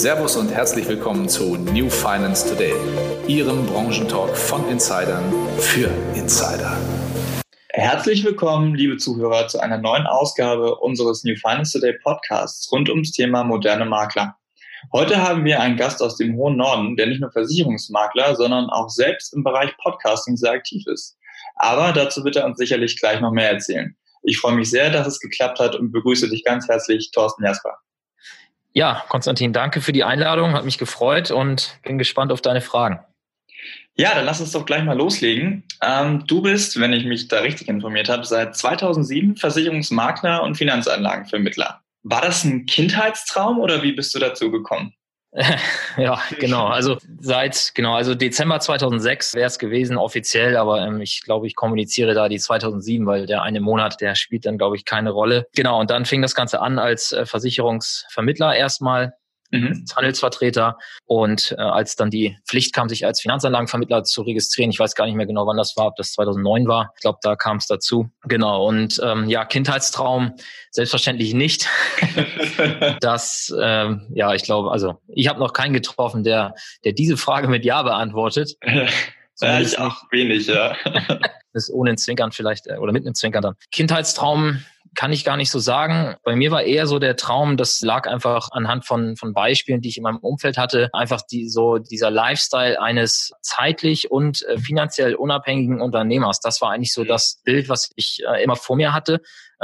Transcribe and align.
Servus 0.00 0.34
und 0.36 0.50
herzlich 0.50 0.88
willkommen 0.88 1.28
zu 1.28 1.56
New 1.56 1.90
Finance 1.90 2.48
Today, 2.48 2.72
Ihrem 3.28 3.66
Branchentalk 3.66 4.34
von 4.34 4.66
Insidern 4.70 5.30
für 5.58 5.90
Insider. 6.14 6.74
Herzlich 7.68 8.24
willkommen, 8.24 8.74
liebe 8.74 8.96
Zuhörer, 8.96 9.46
zu 9.48 9.60
einer 9.60 9.76
neuen 9.76 10.06
Ausgabe 10.06 10.76
unseres 10.76 11.22
New 11.24 11.36
Finance 11.36 11.78
Today 11.78 11.98
Podcasts 12.02 12.72
rund 12.72 12.88
ums 12.88 13.12
Thema 13.12 13.44
moderne 13.44 13.84
Makler. 13.84 14.36
Heute 14.90 15.22
haben 15.22 15.44
wir 15.44 15.60
einen 15.60 15.76
Gast 15.76 16.02
aus 16.02 16.16
dem 16.16 16.34
hohen 16.34 16.56
Norden, 16.56 16.96
der 16.96 17.06
nicht 17.06 17.20
nur 17.20 17.30
Versicherungsmakler, 17.30 18.36
sondern 18.36 18.70
auch 18.70 18.88
selbst 18.88 19.34
im 19.34 19.44
Bereich 19.44 19.76
Podcasting 19.76 20.38
sehr 20.38 20.52
aktiv 20.52 20.82
ist. 20.86 21.18
Aber 21.56 21.92
dazu 21.92 22.24
wird 22.24 22.36
er 22.36 22.46
uns 22.46 22.56
sicherlich 22.56 22.98
gleich 22.98 23.20
noch 23.20 23.32
mehr 23.32 23.50
erzählen. 23.50 23.94
Ich 24.22 24.38
freue 24.38 24.54
mich 24.54 24.70
sehr, 24.70 24.88
dass 24.88 25.06
es 25.06 25.20
geklappt 25.20 25.58
hat 25.58 25.76
und 25.76 25.92
begrüße 25.92 26.30
dich 26.30 26.42
ganz 26.42 26.68
herzlich, 26.68 27.10
Thorsten 27.12 27.44
Jasper. 27.44 27.76
Ja, 28.72 29.04
Konstantin, 29.08 29.52
danke 29.52 29.80
für 29.80 29.92
die 29.92 30.04
Einladung, 30.04 30.52
hat 30.52 30.64
mich 30.64 30.78
gefreut 30.78 31.30
und 31.30 31.78
bin 31.82 31.98
gespannt 31.98 32.30
auf 32.30 32.40
deine 32.40 32.60
Fragen. 32.60 33.00
Ja, 33.96 34.14
dann 34.14 34.24
lass 34.24 34.40
uns 34.40 34.52
doch 34.52 34.64
gleich 34.64 34.84
mal 34.84 34.96
loslegen. 34.96 35.64
Ähm, 35.82 36.24
du 36.26 36.40
bist, 36.40 36.78
wenn 36.80 36.92
ich 36.92 37.04
mich 37.04 37.28
da 37.28 37.40
richtig 37.40 37.68
informiert 37.68 38.08
habe, 38.08 38.24
seit 38.24 38.56
2007 38.56 39.36
Versicherungsmakler 39.36 40.42
und 40.42 40.56
Finanzanlagenvermittler. 40.56 41.82
War 42.02 42.22
das 42.22 42.44
ein 42.44 42.64
Kindheitstraum 42.66 43.58
oder 43.58 43.82
wie 43.82 43.92
bist 43.92 44.14
du 44.14 44.18
dazu 44.18 44.50
gekommen? 44.50 44.94
ja, 45.96 46.20
genau. 46.40 46.66
Also 46.66 46.98
seit 47.20 47.72
genau, 47.74 47.94
also 47.94 48.14
Dezember 48.14 48.58
2006 48.58 49.34
wäre 49.34 49.46
es 49.46 49.58
gewesen 49.58 49.96
offiziell, 49.96 50.56
aber 50.56 50.84
ähm, 50.84 51.00
ich 51.00 51.22
glaube, 51.22 51.46
ich 51.46 51.54
kommuniziere 51.54 52.14
da 52.14 52.28
die 52.28 52.38
2007, 52.38 53.06
weil 53.06 53.26
der 53.26 53.42
eine 53.42 53.60
Monat, 53.60 54.00
der 54.00 54.16
spielt 54.16 54.44
dann 54.46 54.58
glaube 54.58 54.76
ich 54.76 54.84
keine 54.84 55.10
Rolle. 55.10 55.46
Genau. 55.54 55.78
Und 55.78 55.90
dann 55.90 56.04
fing 56.04 56.20
das 56.20 56.34
Ganze 56.34 56.60
an 56.60 56.78
als 56.78 57.12
äh, 57.12 57.26
Versicherungsvermittler 57.26 58.56
erstmal 58.56 59.14
mhm. 59.50 59.84
Handelsvertreter. 59.94 60.78
Und 61.06 61.52
äh, 61.52 61.62
als 61.62 61.96
dann 61.96 62.10
die 62.10 62.36
Pflicht 62.46 62.74
kam, 62.74 62.88
sich 62.88 63.06
als 63.06 63.20
Finanzanlagenvermittler 63.20 64.04
zu 64.04 64.22
registrieren, 64.22 64.70
ich 64.70 64.78
weiß 64.78 64.94
gar 64.94 65.06
nicht 65.06 65.14
mehr 65.14 65.26
genau, 65.26 65.46
wann 65.46 65.56
das 65.56 65.76
war, 65.76 65.86
ob 65.86 65.96
das 65.96 66.12
2009 66.12 66.66
war. 66.66 66.92
Ich 66.96 67.02
glaube, 67.02 67.18
da 67.22 67.36
kam 67.36 67.58
es 67.58 67.66
dazu. 67.66 68.10
Genau. 68.24 68.66
Und 68.66 69.00
ähm, 69.02 69.28
ja, 69.28 69.44
Kindheitstraum 69.44 70.34
selbstverständlich 70.70 71.34
nicht. 71.34 71.68
das, 73.00 73.54
ähm, 73.60 74.06
ja, 74.14 74.34
ich 74.34 74.42
glaube, 74.42 74.70
also 74.70 75.00
ich 75.08 75.28
habe 75.28 75.40
noch 75.40 75.52
keinen 75.52 75.72
getroffen, 75.72 76.24
der, 76.24 76.54
der 76.84 76.92
diese 76.92 77.16
Frage 77.16 77.48
mit 77.48 77.64
Ja 77.64 77.82
beantwortet. 77.82 78.56
ja, 79.40 79.60
ich 79.60 79.78
auch 79.78 80.02
wenig, 80.10 80.46
ja. 80.46 80.76
Das 81.52 81.68
ohne 81.68 81.90
ein 81.90 81.96
Zwinkern 81.96 82.30
vielleicht, 82.30 82.68
äh, 82.68 82.76
oder 82.76 82.92
mit 82.92 83.04
einem 83.04 83.16
Zwinkern 83.16 83.42
dann. 83.42 83.54
Kindheitstraum 83.72 84.62
kann 84.94 85.12
ich 85.12 85.24
gar 85.24 85.36
nicht 85.36 85.50
so 85.50 85.58
sagen. 85.58 86.16
Bei 86.24 86.34
mir 86.34 86.50
war 86.50 86.62
eher 86.62 86.86
so 86.86 86.98
der 86.98 87.16
Traum, 87.16 87.56
das 87.56 87.80
lag 87.80 88.06
einfach 88.06 88.48
anhand 88.52 88.86
von, 88.86 89.16
von 89.16 89.32
Beispielen, 89.32 89.80
die 89.80 89.88
ich 89.88 89.96
in 89.96 90.02
meinem 90.02 90.18
Umfeld 90.18 90.58
hatte, 90.58 90.90
einfach 90.92 91.22
die, 91.22 91.48
so 91.48 91.78
dieser 91.78 92.10
Lifestyle 92.10 92.80
eines 92.80 93.32
zeitlich 93.42 94.10
und 94.10 94.42
äh, 94.42 94.58
finanziell 94.58 95.14
unabhängigen 95.14 95.80
Unternehmers. 95.80 96.40
Das 96.40 96.60
war 96.60 96.70
eigentlich 96.70 96.92
so 96.92 97.04
das 97.04 97.40
Bild, 97.44 97.68
was 97.68 97.90
ich 97.96 98.22
äh, 98.26 98.42
immer 98.42 98.56
vor 98.56 98.76
mir 98.76 98.92
hatte 98.92 99.20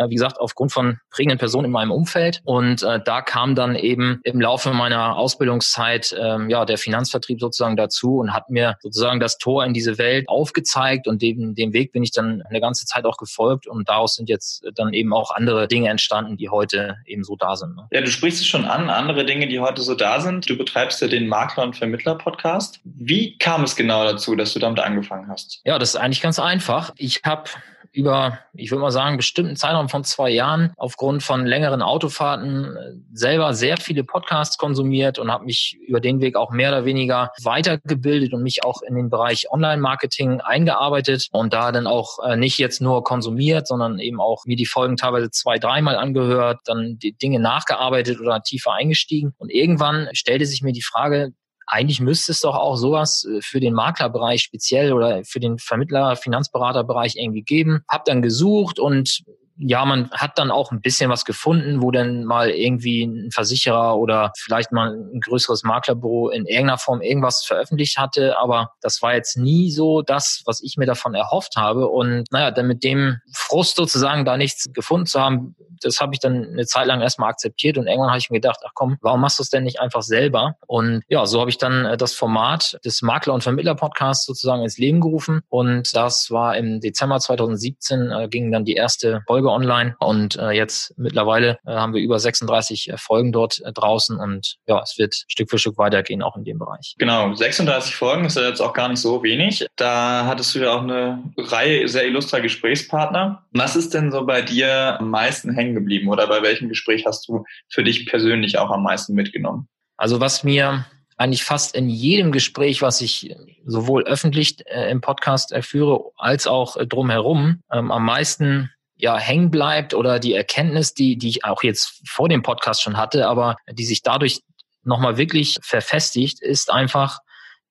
wie 0.09 0.15
gesagt, 0.15 0.39
aufgrund 0.41 0.73
von 0.73 0.99
prägenden 1.11 1.39
Personen 1.39 1.67
in 1.67 1.71
meinem 1.71 1.91
Umfeld. 1.91 2.41
Und 2.45 2.83
äh, 2.83 3.01
da 3.05 3.23
kam 3.23 3.55
dann 3.55 3.75
eben 3.75 4.21
im 4.25 4.41
Laufe 4.41 4.73
meiner 4.73 5.17
Ausbildungszeit 5.17 6.15
ähm, 6.19 6.51
ja 6.51 6.65
der 6.65 6.79
Finanzvertrieb 6.79 7.41
sozusagen 7.41 7.77
dazu 7.77 8.19
und 8.19 8.33
hat 8.33 8.51
mir 8.51 8.77
sozusagen 8.81 9.21
das 9.21 9.39
Tor 9.39 9.65
in 9.65 9.73
diese 9.73 9.99
Welt 9.99 10.29
aufgezeigt 10.29 11.09
und 11.09 11.23
dem, 11.23 11.55
dem 11.55 11.73
Weg 11.73 11.93
bin 11.93 12.03
ich 12.03 12.13
dann 12.13 12.43
eine 12.43 12.61
ganze 12.61 12.87
Zeit 12.87 13.05
auch 13.05 13.17
gefolgt 13.17 13.67
und 13.67 13.89
daraus 13.89 14.15
sind 14.15 14.29
jetzt 14.29 14.65
dann 14.75 14.93
eben 14.93 15.13
auch 15.13 15.31
andere 15.31 15.69
Dinge 15.69 15.89
entstanden, 15.89 16.37
die 16.37 16.49
heute 16.49 16.97
eben 17.07 17.25
so 17.25 17.37
da 17.37 17.57
sind. 17.57 17.77
Ne? 17.77 17.87
Ja, 17.91 18.01
du 18.01 18.11
sprichst 18.11 18.41
es 18.41 18.47
schon 18.47 18.65
an, 18.65 18.91
andere 18.91 19.25
Dinge, 19.25 19.49
die 19.49 19.61
heute 19.61 19.83
so 19.83 19.95
da 19.95 20.21
sind. 20.21 20.49
Du 20.49 20.57
betreibst 20.57 21.01
ja 21.01 21.09
den 21.09 21.29
Makler- 21.29 21.65
und 21.65 21.77
Vermittler-Podcast. 21.77 22.81
Wie 22.85 23.39
kam 23.39 23.65
es 23.65 23.77
genau 23.77 24.05
dazu, 24.05 24.37
dass 24.37 24.53
du 24.53 24.59
damit 24.59 24.81
angefangen 24.81 25.29
hast? 25.29 25.61
Ja, 25.65 25.79
das 25.79 25.91
ist 25.91 25.97
eigentlich 25.97 26.23
ganz 26.23 26.39
einfach. 26.39 26.93
Ich 26.97 27.21
habe 27.25 27.51
über, 27.97 28.39
ich 28.53 28.71
würde 28.71 28.83
mal 28.83 28.91
sagen, 28.91 29.17
bestimmten 29.17 29.57
Zeitraum 29.57 29.89
von 29.89 30.05
zwei 30.05 30.31
Jahren 30.31 30.73
aufgrund 30.77 31.23
von 31.23 31.47
längeren 31.47 31.81
Autofahrten 31.81 32.77
äh, 32.77 32.93
selber 33.13 33.55
sehr 33.55 33.79
viele 33.79 34.05
Podcasts 34.05 34.59
konsumiert 34.59 35.19
und 35.19 35.33
habe 35.33 35.47
mich 35.47 35.79
über 35.87 36.01
den 36.01 36.21
Weg 36.21 36.37
auch 36.37 36.51
mehr 36.51 36.69
oder 36.69 36.85
weniger 36.85 37.33
weitergebildet 37.43 38.35
und 38.35 38.43
mich 38.43 38.65
auch 38.65 38.83
in 38.83 38.95
den 38.95 39.09
Bereich 39.09 39.51
Online-Marketing 39.51 40.41
eingearbeitet 40.43 41.29
und 41.33 41.55
da 41.55 41.73
dann 41.73 41.87
auch 41.87 42.19
äh, 42.25 42.37
nicht 42.37 42.59
jetzt 42.59 42.83
nur 42.83 43.03
konsumiert, 43.03 43.67
sondern 43.67 43.99
eben 43.99 44.21
auch 44.21 44.45
mir 44.45 44.57
die 44.57 44.67
Folgen 44.67 44.97
teilweise 44.97 45.31
zwei, 45.31 45.59
dreimal 45.59 45.97
angehört, 45.97 46.61
dann 46.67 46.99
die 46.99 47.17
Dinge 47.17 47.41
nachgearbeitet 47.41 48.21
oder 48.21 48.43
tiefer 48.43 48.75
eingestiegen. 48.75 49.33
Und 49.39 49.51
irgendwann 49.51 50.09
stellte 50.13 50.45
sich 50.45 50.61
mir 50.63 50.73
die 50.73 50.83
Frage, 50.83 51.33
eigentlich 51.67 52.01
müsste 52.01 52.33
es 52.33 52.41
doch 52.41 52.55
auch 52.55 52.77
sowas 52.77 53.25
äh, 53.25 53.41
für 53.43 53.61
den 53.61 53.75
Maklerbereich 53.75 54.43
speziell 54.43 54.93
oder 54.93 55.25
für 55.25 55.41
den 55.41 55.59
Vermittler, 55.59 56.17
Finanzberaterbereich 56.17 57.17
irgendwie 57.17 57.43
geben. 57.43 57.83
Hab 57.89 58.05
dann 58.05 58.23
gesucht 58.23 58.79
und 58.79 59.25
ja, 59.59 59.85
man 59.85 60.11
hat 60.11 60.39
dann 60.39 60.51
auch 60.51 60.71
ein 60.71 60.83
bisschen 60.83 61.11
was 61.11 61.25
gefunden, 61.25 61.81
wo 61.81 61.91
dann 61.91 62.25
mal 62.25 62.51
irgendwie 62.51 63.05
ein 63.05 63.31
Versicherer 63.31 63.97
oder 63.97 64.33
vielleicht 64.37 64.71
mal 64.71 64.93
ein 64.93 65.21
größeres 65.21 65.63
Maklerbüro 65.63 66.29
in 66.29 66.45
irgendeiner 66.45 66.79
Form 66.79 67.01
irgendwas 67.01 67.43
veröffentlicht 67.45 67.97
hatte. 67.97 68.39
Aber 68.39 68.73
das 68.83 69.01
war 69.01 69.15
jetzt 69.15 69.39
nie 69.39 69.71
so 69.71 70.03
das, 70.03 70.43
was 70.45 70.63
ich 70.63 70.77
mir 70.77 70.85
davon 70.85 71.15
erhofft 71.15 71.57
habe. 71.57 71.89
Und 71.89 72.25
naja, 72.31 72.51
dann 72.51 72.67
mit 72.67 72.85
dem 72.85 73.19
Frust 73.33 73.77
sozusagen 73.77 74.27
da 74.27 74.37
nichts 74.37 74.67
gefunden 74.75 75.07
zu 75.07 75.21
haben, 75.21 75.57
das 75.81 76.01
habe 76.01 76.15
ich 76.15 76.21
dann 76.21 76.47
eine 76.53 76.67
Zeit 76.67 76.87
lang 76.87 77.01
erstmal 77.01 77.31
akzeptiert 77.31 77.79
und 77.79 77.87
irgendwann 77.87 78.11
habe 78.11 78.19
ich 78.19 78.31
mir 78.31 78.41
gedacht, 78.41 78.61
ach 78.65 78.73
komm, 78.75 78.97
warum 79.01 79.21
machst 79.21 79.39
du 79.39 79.43
es 79.43 79.51
denn 79.51 79.65
nicht 79.65 79.81
einfach 79.81 80.03
selber? 80.03 80.57
Und 80.67 81.03
ja, 81.09 81.27
so 81.27 81.41
habe 81.41 81.51
ich 81.51 81.59
dann 81.59 81.85
äh, 81.85 81.97
das 81.97 82.15
Format 82.15 82.79
des 82.85 83.03
Makler- 83.03 83.35
und 83.35 83.43
Vermittler-Podcasts 83.43 84.27
sozusagen 84.27 84.63
ins 84.63 84.79
Leben 84.79 85.01
gerufen. 85.01 85.43
Und 85.49 85.95
das 85.95 86.31
war 86.31 86.57
im 86.57 86.81
Dezember 86.81 87.19
2017, 87.19 88.11
äh, 88.11 88.29
ging 88.29 88.51
dann 88.53 88.65
die 88.65 88.75
erste 88.75 89.23
Folge 89.27 89.51
online 89.51 89.97
und 90.01 90.37
äh, 90.37 90.51
jetzt 90.51 90.95
mittlerweile 90.97 91.59
äh, 91.67 91.73
haben 91.73 91.95
wir 91.95 92.01
über 92.01 92.19
36 92.19 92.91
äh, 92.91 92.97
Folgen 92.97 93.33
dort 93.33 93.61
äh, 93.65 93.73
draußen 93.73 94.19
und 94.19 94.57
ja, 94.67 94.81
es 94.83 94.99
wird 94.99 95.15
Stück 95.29 95.51
für 95.51 95.59
Stück 95.59 95.79
weitergehen, 95.79 96.23
auch 96.23 96.37
in 96.37 96.45
dem 96.45 96.59
Bereich. 96.59 96.95
Genau, 96.99 97.35
36 97.35 97.95
Folgen 97.95 98.25
ist 98.25 98.37
ja 98.37 98.49
jetzt 98.49 98.61
auch 98.61 98.73
gar 98.73 98.89
nicht 98.89 99.01
so 99.01 99.23
wenig. 99.23 99.67
Da 99.77 100.27
hattest 100.27 100.55
du 100.55 100.61
ja 100.61 100.73
auch 100.73 100.83
eine 100.83 101.23
Reihe 101.37 101.87
sehr 101.89 102.07
illustrer 102.07 102.41
Gesprächspartner. 102.41 103.45
Was 103.53 103.77
ist 103.77 103.95
denn 103.95 104.13
so 104.13 104.25
bei 104.25 104.43
dir 104.43 105.01
am 105.01 105.11
meisten 105.11 105.53
hängen 105.53 105.66
geblieben 105.75 106.09
oder 106.09 106.27
bei 106.27 106.43
welchem 106.43 106.69
Gespräch 106.69 107.07
hast 107.07 107.29
du 107.29 107.45
für 107.69 107.85
dich 107.85 108.07
persönlich 108.07 108.59
auch 108.59 108.71
am 108.71 108.83
meisten 108.83 109.15
mitgenommen? 109.15 109.69
Also 109.97 110.21
was 110.21 110.45
mir 110.45 110.87
eigentlich 111.17 111.45
fast 111.45 111.75
in 111.75 111.89
jedem 111.89 112.33
Gespräch, 112.33 112.83
was 112.83 113.01
ich 113.01 113.35
sowohl 113.65 114.05
öffentlich 114.05 114.67
äh, 114.67 114.91
im 114.91 115.01
Podcast 115.01 115.53
äh, 115.53 115.63
führe, 115.63 116.11
als 116.17 116.47
auch 116.47 116.77
äh, 116.77 116.87
drumherum 116.87 117.63
ähm, 117.73 117.91
am 117.91 118.05
meisten 118.05 118.71
ja 118.97 119.17
hängen 119.17 119.51
bleibt 119.51 119.95
oder 119.95 120.19
die 120.19 120.35
Erkenntnis, 120.35 120.95
die, 120.95 121.17
die 121.17 121.29
ich 121.29 121.45
auch 121.45 121.63
jetzt 121.63 122.03
vor 122.07 122.29
dem 122.29 122.43
Podcast 122.43 122.83
schon 122.83 122.97
hatte, 122.97 123.29
aber 123.29 123.57
die 123.71 123.85
sich 123.85 124.03
dadurch 124.03 124.43
nochmal 124.85 125.17
wirklich 125.17 125.59
verfestigt, 125.63 126.41
ist 126.41 126.71
einfach 126.71 127.21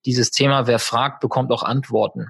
dieses 0.05 0.31
Thema, 0.31 0.67
wer 0.67 0.79
fragt, 0.79 1.19
bekommt 1.19 1.51
auch 1.51 1.63
Antworten. 1.63 2.27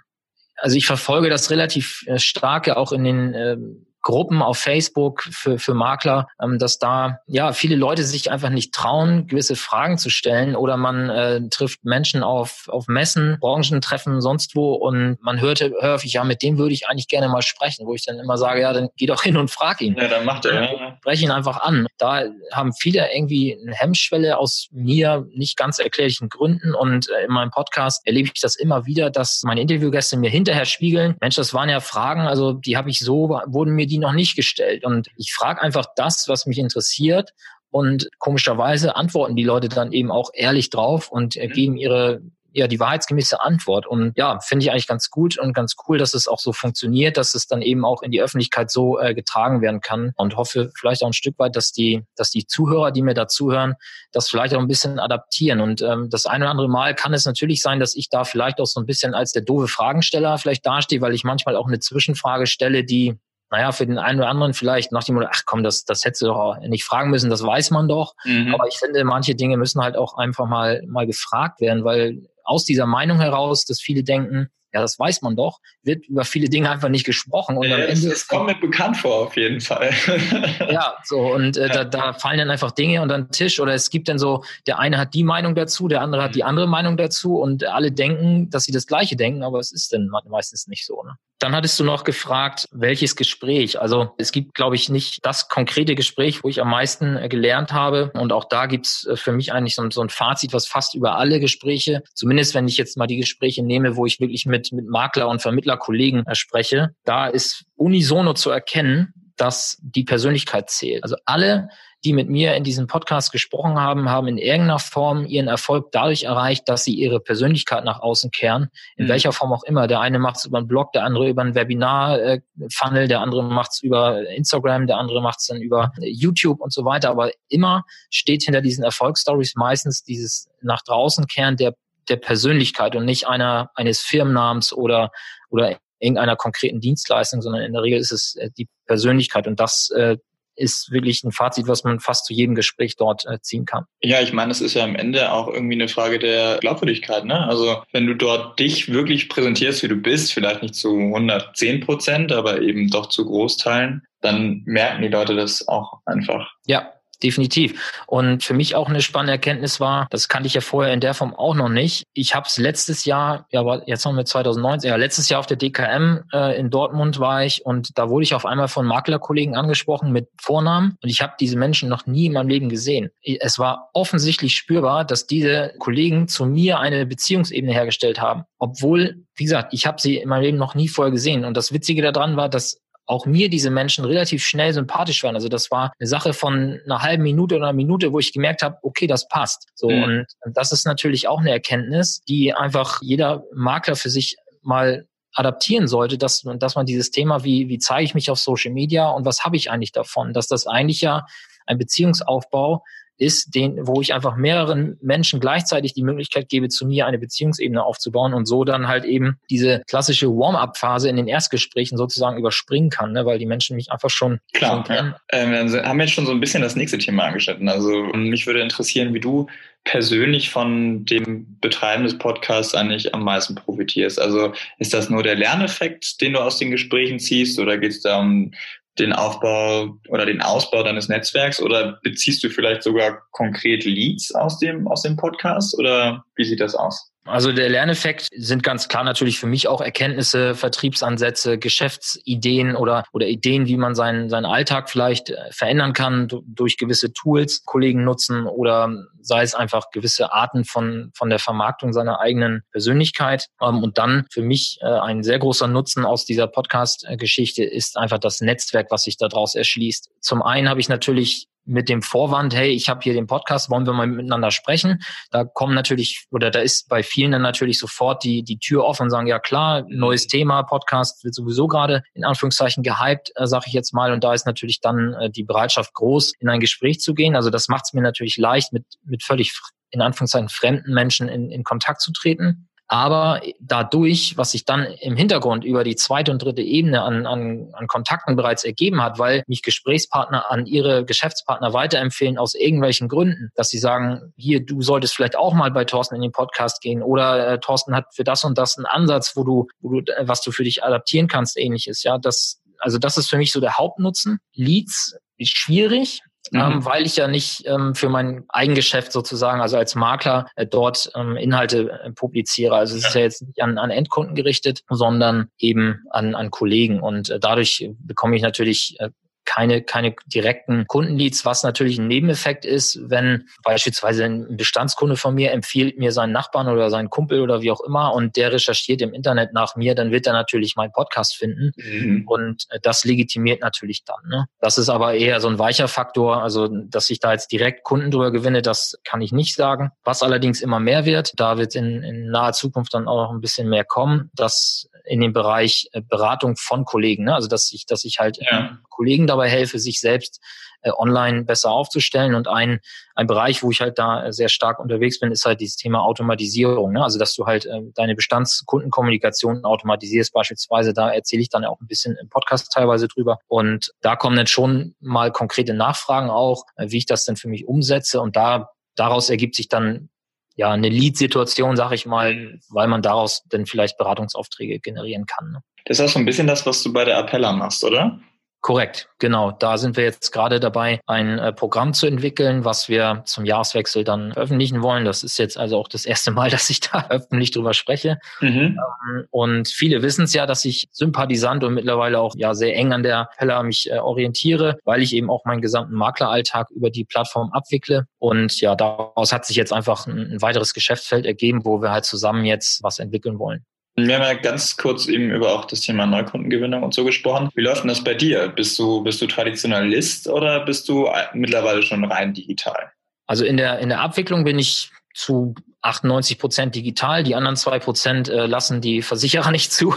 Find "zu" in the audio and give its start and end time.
9.98-10.12, 108.34-108.50, 142.25-142.33, 150.75-150.97, 153.09-153.25, 176.27-176.45, 206.69-206.85, 277.00-277.13, 282.01-282.12, 381.93-382.07, 415.14-415.56, 419.72-419.96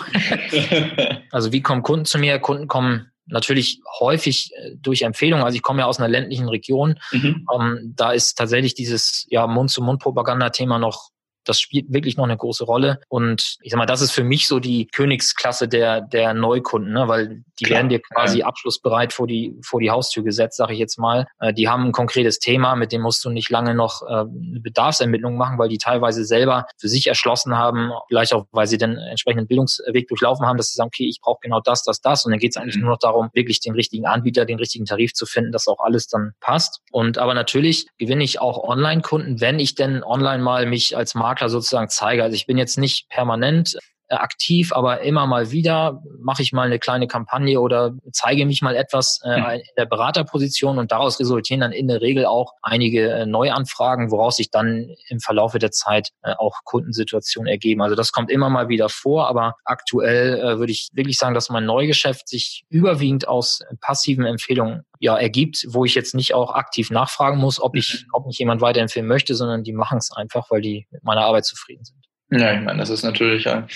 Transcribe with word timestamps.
also 1.33 1.53
wie 1.53 1.61
kommen 1.61 1.83
Kunden 1.83 2.05
zu 2.05 2.19
mir? 2.19 2.39
Kunden 2.39 2.69
kommen 2.69 3.11
natürlich 3.27 3.81
häufig 3.99 4.53
äh, 4.55 4.77
durch 4.77 5.03
Empfehlungen. 5.03 5.45
Also 5.45 5.57
ich 5.57 5.63
komme 5.63 5.81
ja 5.81 5.87
aus 5.87 5.99
einer 5.99 6.09
ländlichen 6.09 6.49
Region. 6.49 7.01
Mhm. 7.11 7.47
Ähm, 7.53 7.95
da 7.97 8.13
ist 8.13 8.37
tatsächlich 8.37 8.75
dieses 8.75 9.27
ja, 9.29 9.47
Mund-zu-Mund-Propaganda-Thema 9.47 10.79
noch 10.79 11.11
das 11.49 11.61
spielt 11.61 11.93
wirklich 11.93 12.17
noch 12.17 12.25
eine 12.25 12.37
große 12.37 12.65
Rolle. 12.65 13.01
Und 13.09 13.57
ich 13.63 13.73
sag 13.73 13.79
mal, 13.79 13.87
das 13.87 14.01
ist 14.01 14.13
für 14.13 14.25
mich 14.25 14.47
so 14.47 14.61
die 14.61 14.87
Königsklasse 14.87 15.69
der, 15.69 16.01
der 16.01 16.35
Neukunden, 16.35 16.93
ne? 16.93 17.09
weil 17.09 17.43
die 17.59 17.65
Klar. 17.65 17.79
werden 17.79 17.89
dir 17.89 18.01
quasi 18.01 18.41
ja. 18.41 18.47
abschlussbereit 18.47 19.13
vor 19.13 19.27
die, 19.27 19.59
vor 19.63 19.81
die 19.81 19.91
Haustür 19.91 20.23
gesetzt, 20.23 20.57
sage 20.57 20.75
ich 20.75 20.79
jetzt 20.79 20.99
mal. 20.99 21.27
Äh, 21.41 21.53
die 21.53 21.69
haben 21.69 21.87
ein 21.87 21.93
konkretes 21.93 22.39
Thema, 22.39 22.77
mit 22.77 22.93
dem 22.93 23.03
musst 23.03 23.25
du 23.25 23.31
nicht 23.31 23.51
lange 23.51 23.75
noch 23.75 24.03
äh, 24.03 24.07
eine 24.13 24.61
Bedarfsermittlung 24.61 25.37
machen, 25.37 25.59
weil 25.59 25.69
die 25.69 25.79
teilweise 25.79 26.25
selber 26.25 26.67
für 26.79 26.89
sich 26.89 27.07
erschlossen 27.07 27.57
haben, 27.57 27.91
vielleicht 28.09 28.35
auch, 28.35 28.47
weil 28.53 28.67
sie 28.67 28.79
den 28.79 28.97
entsprechenden 28.97 29.47
Bildungsweg 29.47 30.09
durchlaufen 30.09 30.47
haben, 30.47 30.57
dass 30.57 30.69
sie 30.69 30.77
sagen, 30.77 30.89
okay, 30.89 31.09
ich 31.09 31.21
brauche 31.21 31.39
genau 31.43 31.61
das, 31.61 31.83
das, 31.83 32.01
das. 32.01 32.25
Und 32.25 32.33
dann 32.33 32.41
geht 32.41 32.53
es 32.53 32.57
eigentlich 32.57 32.77
mhm. 32.77 32.83
nur 32.83 32.91
noch 32.93 32.99
darum, 32.99 33.31
wirklich 33.33 33.61
den 33.61 33.75
richtigen 33.75 34.07
Anbieter, 34.07 34.45
den 34.45 34.59
richtigen 34.59 34.85
Tarif 34.85 35.15
zu 35.15 35.27
finden, 35.27 35.53
dass 35.53 35.67
auch 35.67 35.81
alles 35.81 36.09
dann 36.09 36.33
passt. 36.41 36.81
Und 36.93 37.19
aber 37.19 37.35
natürlich 37.35 37.87
gewinne 37.99 38.25
ich 38.25 38.41
auch 38.41 38.63
Online-Kunden, 38.63 39.41
wenn 39.41 39.59
ich 39.59 39.75
denn 39.75 40.03
online 40.05 40.43
mal 40.43 40.67
mich 40.67 40.97
als 40.97 41.15
Markt 41.15 41.38
Makler 41.39 41.49
sozusagen 41.49 41.89
zeige. 41.89 42.23
Also 42.23 42.35
ich 42.35 42.47
bin 42.47 42.59
jetzt 42.59 42.79
nicht 42.79 43.09
permanent 43.09 43.79
aktiv, 44.17 44.73
aber 44.73 45.03
immer 45.03 45.27
mal 45.27 45.51
wieder 45.51 46.03
mache 46.21 46.43
ich 46.43 46.53
mal 46.53 46.67
eine 46.67 46.79
kleine 46.79 47.07
Kampagne 47.07 47.61
oder 47.61 47.93
zeige 48.13 48.47
mich 48.47 48.63
mal 48.63 48.77
etwas 48.77 49.21
äh, 49.25 49.37
hm. 49.37 49.51
in 49.51 49.63
der 49.77 49.87
Beraterposition 49.87 50.79
und 50.79 50.93
daraus 50.93 51.21
resultieren 51.21 51.61
dann 51.61 51.73
in 51.73 51.89
der 51.89 52.01
Regel 52.01 52.27
auch 52.27 52.55
einige 52.63 53.11
äh, 53.11 53.27
Neuanfragen, 53.27 54.11
woraus 54.11 54.37
sich 54.37 54.51
dann 54.51 54.95
im 55.09 55.21
Verlaufe 55.21 55.59
der 55.59 55.71
Zeit 55.71 56.09
äh, 56.23 56.33
auch 56.33 56.57
Kundensituationen 56.65 57.49
ergeben. 57.49 57.83
Also 57.83 57.95
das 57.95 58.13
kommt 58.13 58.31
immer 58.31 58.51
mal 58.51 58.69
wieder 58.69 58.89
vor, 58.89 59.29
aber 59.29 59.57
aktuell 59.65 60.39
äh, 60.39 60.59
würde 60.59 60.73
ich 60.73 60.89
wirklich 60.93 61.19
sagen, 61.19 61.35
dass 61.35 61.51
mein 61.51 61.67
Neugeschäft 61.67 62.29
sich 62.29 62.65
überwiegend 62.69 63.29
aus 63.29 63.61
passiven 63.81 64.25
Empfehlungen 64.25 64.85
ja 65.01 65.17
ergibt, 65.17 65.67
wo 65.69 65.85
ich 65.85 65.95
jetzt 65.95 66.15
nicht 66.15 66.35
auch 66.35 66.55
aktiv 66.55 66.91
nachfragen 66.91 67.39
muss, 67.39 67.61
ob 67.61 67.77
ich, 67.77 68.05
mhm. 68.05 68.11
ob 68.13 68.27
mich 68.27 68.39
jemand 68.39 68.61
weiterempfehlen 68.61 69.07
möchte, 69.07 69.35
sondern 69.35 69.63
die 69.63 69.73
machen 69.73 69.99
es 69.99 70.11
einfach, 70.13 70.51
weil 70.51 70.61
die 70.61 70.87
mit 70.91 71.05
meiner 71.05 71.23
Arbeit 71.23 71.45
zufrieden 71.45 71.85
sind. 71.85 71.98
Ja, 72.31 72.55
ich 72.55 72.61
meine, 72.61 72.79
das 72.79 72.91
ist 72.91 73.03
natürlich 73.03 73.49
ein 73.49 73.69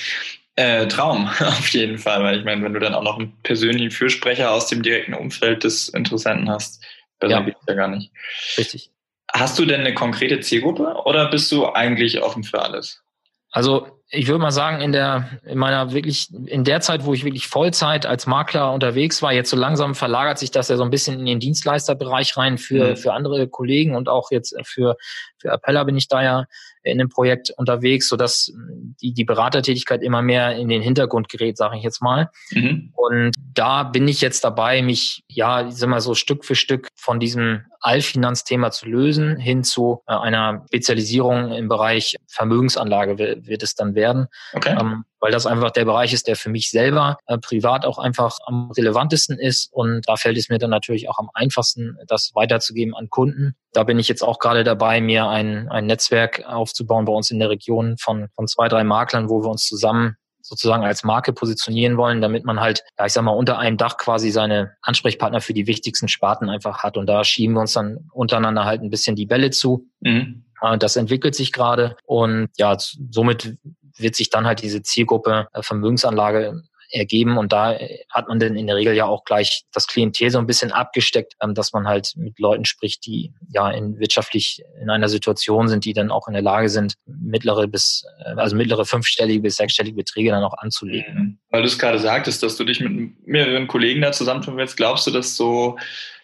äh, 0.57 0.87
Traum 0.87 1.29
auf 1.41 1.69
jeden 1.69 1.99
Fall, 1.99 2.23
weil 2.23 2.39
ich 2.39 2.45
meine, 2.45 2.63
wenn 2.63 2.75
du 2.75 2.81
dann 2.81 2.95
auch 2.95 3.03
noch 3.03 3.19
einen 3.19 3.41
persönlichen 3.43 3.91
Fürsprecher 3.91 4.51
aus 4.51 4.67
dem 4.67 4.83
direkten 4.83 5.15
Umfeld 5.15 5.65
des 5.65 5.89
Interessenten 5.89 6.51
hast, 6.51 6.85
besser 7.19 7.35
ja. 7.35 7.41
geht's 7.43 7.61
ja 7.67 7.75
gar 7.75 7.89
nicht. 7.89 8.11
Richtig. 8.59 8.91
Hast 9.33 9.59
du 9.59 9.65
denn 9.65 9.81
eine 9.81 9.95
konkrete 9.95 10.41
Zielgruppe 10.41 10.95
oder 11.05 11.31
bist 11.31 11.51
du 11.53 11.67
eigentlich 11.67 12.23
offen 12.23 12.45
für 12.45 12.61
alles? 12.61 13.03
Also 13.51 13.87
ich 14.15 14.27
würde 14.27 14.41
mal 14.41 14.51
sagen, 14.51 14.83
in 14.83 14.93
der, 14.93 15.41
in 15.45 15.57
meiner 15.57 15.93
wirklich, 15.93 16.29
in 16.47 16.65
der 16.65 16.83
Zeit, 16.83 17.07
wo 17.07 17.15
ich 17.15 17.25
wirklich 17.25 17.47
Vollzeit 17.47 18.05
als 18.05 18.27
Makler 18.27 18.73
unterwegs 18.73 19.23
war, 19.23 19.33
jetzt 19.33 19.49
so 19.49 19.57
langsam 19.57 19.95
verlagert 19.95 20.39
sich 20.39 20.51
das 20.51 20.69
ja 20.69 20.77
so 20.77 20.83
ein 20.83 20.91
bisschen 20.91 21.19
in 21.19 21.25
den 21.25 21.41
Dienstleisterbereich 21.41 22.37
rein 22.37 22.59
für, 22.59 22.91
mhm. 22.91 22.97
für 22.97 23.15
andere 23.15 23.49
Kollegen 23.49 23.95
und 23.95 24.11
auch 24.11 24.31
jetzt 24.31 24.55
für, 24.65 24.97
für 25.39 25.53
Appella 25.53 25.85
bin 25.85 25.97
ich 25.97 26.09
da 26.09 26.23
ja 26.23 26.45
in 26.83 26.99
dem 26.99 27.09
Projekt 27.09 27.53
unterwegs, 27.57 28.09
so 28.09 28.17
dass 28.17 28.53
die, 29.01 29.13
die 29.13 29.25
Beratertätigkeit 29.25 30.03
immer 30.03 30.23
mehr 30.23 30.57
in 30.57 30.69
den 30.69 30.83
Hintergrund 30.83 31.29
gerät, 31.29 31.57
sage 31.57 31.77
ich 31.77 31.83
jetzt 31.83 32.03
mal. 32.03 32.31
Mhm. 32.51 32.93
Und 32.95 33.33
da 33.55 33.83
bin 33.85 34.09
ich 34.09 34.21
jetzt 34.21 34.45
dabei, 34.45 34.83
mich 34.83 35.25
ja, 35.29 35.69
ich 35.69 35.75
sag 35.75 35.89
mal 35.89 36.01
so 36.01 36.15
Stück 36.15 36.45
für 36.45 36.55
Stück 36.55 36.89
von 36.95 37.21
diesem 37.21 37.63
Allfinanzthema 37.81 38.71
zu 38.71 38.87
lösen, 38.87 39.37
hin 39.37 39.65
zu 39.65 40.03
äh, 40.07 40.15
einer 40.15 40.65
Spezialisierung 40.69 41.53
im 41.53 41.69
Bereich 41.69 42.17
Vermögensanlage 42.29 43.19
wird 43.19 43.63
es 43.63 43.75
dann 43.75 43.95
werden. 43.95 44.27
Okay. 44.53 44.77
Ähm, 44.79 45.05
weil 45.23 45.31
das 45.31 45.47
einfach 45.47 45.71
der 45.71 45.85
Bereich 45.85 46.13
ist, 46.13 46.27
der 46.27 46.35
für 46.35 46.51
mich 46.51 46.71
selber 46.71 47.17
äh, 47.27 47.39
privat 47.39 47.87
auch 47.87 47.99
einfach 47.99 48.39
am 48.45 48.73
relevantesten 48.73 49.39
ist. 49.39 49.73
Und 49.73 50.03
da 50.09 50.17
fällt 50.17 50.37
es 50.37 50.49
mir 50.49 50.59
dann 50.59 50.71
natürlich 50.71 51.09
auch 51.09 51.19
am 51.19 51.31
einfachsten, 51.33 51.97
das 52.09 52.33
weiterzugeben 52.35 52.95
an 52.97 53.09
Kunden. 53.09 53.55
Da 53.73 53.85
bin 53.85 54.01
ich 54.01 54.09
jetzt 54.09 54.23
auch 54.23 54.41
gerade 54.41 54.65
dabei, 54.65 55.01
mir 55.01 55.29
ein, 55.29 55.69
ein 55.69 55.87
Netzwerk 55.87 56.45
aufzubauen 56.45 57.05
bei 57.05 57.13
uns 57.13 57.31
in 57.31 57.39
der 57.39 57.51
Region 57.51 57.97
von, 57.99 58.29
von 58.35 58.49
zwei, 58.49 58.67
drei 58.67 58.83
Maklern, 58.83 59.31
wo 59.31 59.45
wir 59.45 59.49
uns 59.49 59.65
zusammen 59.65 60.17
sozusagen 60.41 60.83
als 60.83 61.05
Marke 61.05 61.33
positionieren 61.33 61.97
wollen, 61.97 62.21
damit 62.21 62.45
man 62.45 62.59
halt, 62.59 62.83
ja, 62.99 63.07
ich 63.07 63.13
sag 63.13 63.23
mal, 63.23 63.31
unter 63.31 63.61
einem 63.61 63.77
Dach 63.77 63.99
quasi 63.99 64.33
seine 64.33 64.73
Ansprechpartner 64.83 65.41
für 65.41 65.55
die 65.55 65.69
wichtigsten 65.69 66.09
Sparten 66.09 66.51
einfach 66.51 66.83
hat. 66.83 66.97
Und 66.97 67.07
da 67.07 67.23
schieben 67.23 67.55
wir 67.55 67.61
uns 67.61 67.75
dann 67.75 68.09
untereinander 68.13 68.65
halt 68.65 68.83
ein 68.83 68.91
bisschen 68.91 69.15
die 69.15 69.27
Bälle 69.27 69.51
zu. 69.51 69.87
Mhm. 70.01 70.47
Äh, 70.63 70.79
das 70.79 70.97
entwickelt 70.97 71.35
sich 71.35 71.53
gerade 71.53 71.97
und 72.07 72.49
ja, 72.57 72.77
somit 72.79 73.57
wird 73.97 74.15
sich 74.15 74.31
dann 74.31 74.47
halt 74.47 74.63
diese 74.63 74.83
Zielgruppe 74.83 75.49
äh, 75.53 75.63
Vermögensanlage 75.63 76.63
ergeben 76.93 77.39
und 77.39 77.53
da 77.53 77.77
hat 78.11 78.29
man 78.29 78.39
dann 78.39 78.55
in 78.55 78.67
der 78.67 78.77
Regel 78.77 78.95
ja 78.95 79.07
auch 79.07 79.25
gleich 79.25 79.65
das 79.73 79.87
Klientel 79.87 80.31
so 80.31 80.39
ein 80.39 80.47
bisschen 80.47 80.73
abgesteckt, 80.73 81.35
ähm, 81.43 81.55
dass 81.55 81.73
man 81.73 81.89
halt 81.89 82.13
mit 82.17 82.39
Leuten 82.39 82.65
spricht, 82.65 83.07
die 83.07 83.33
ja 83.49 83.71
in 83.71 83.99
wirtschaftlich 83.99 84.63
in 84.81 84.91
einer 84.91 85.09
Situation 85.09 85.69
sind, 85.69 85.85
die 85.85 85.95
dann 85.95 86.11
auch 86.11 86.29
in 86.29 86.35
der 86.35 86.43
Lage 86.43 86.69
sind, 86.69 86.95
mittlere 87.07 87.67
bis 87.67 88.05
äh, 88.25 88.35
also 88.37 88.55
mittlere 88.57 88.85
fünfstellige 88.85 89.41
bis 89.41 89.57
sechsstellige 89.57 89.97
Beträge 89.97 90.31
dann 90.31 90.45
auch 90.45 90.59
anzulegen. 90.59 91.15
Mhm. 91.15 91.39
Weil 91.51 91.63
du 91.63 91.69
es 91.69 91.79
gerade 91.79 91.99
sagtest, 91.99 92.43
dass 92.43 92.57
du 92.57 92.65
dich 92.65 92.81
mit 92.81 93.27
mehreren 93.27 93.67
Kollegen 93.67 94.03
da 94.03 94.13
zusammentun 94.13 94.57
willst, 94.57 94.77
glaubst 94.77 95.07
du, 95.07 95.11
dass 95.11 95.37
so 95.37 95.79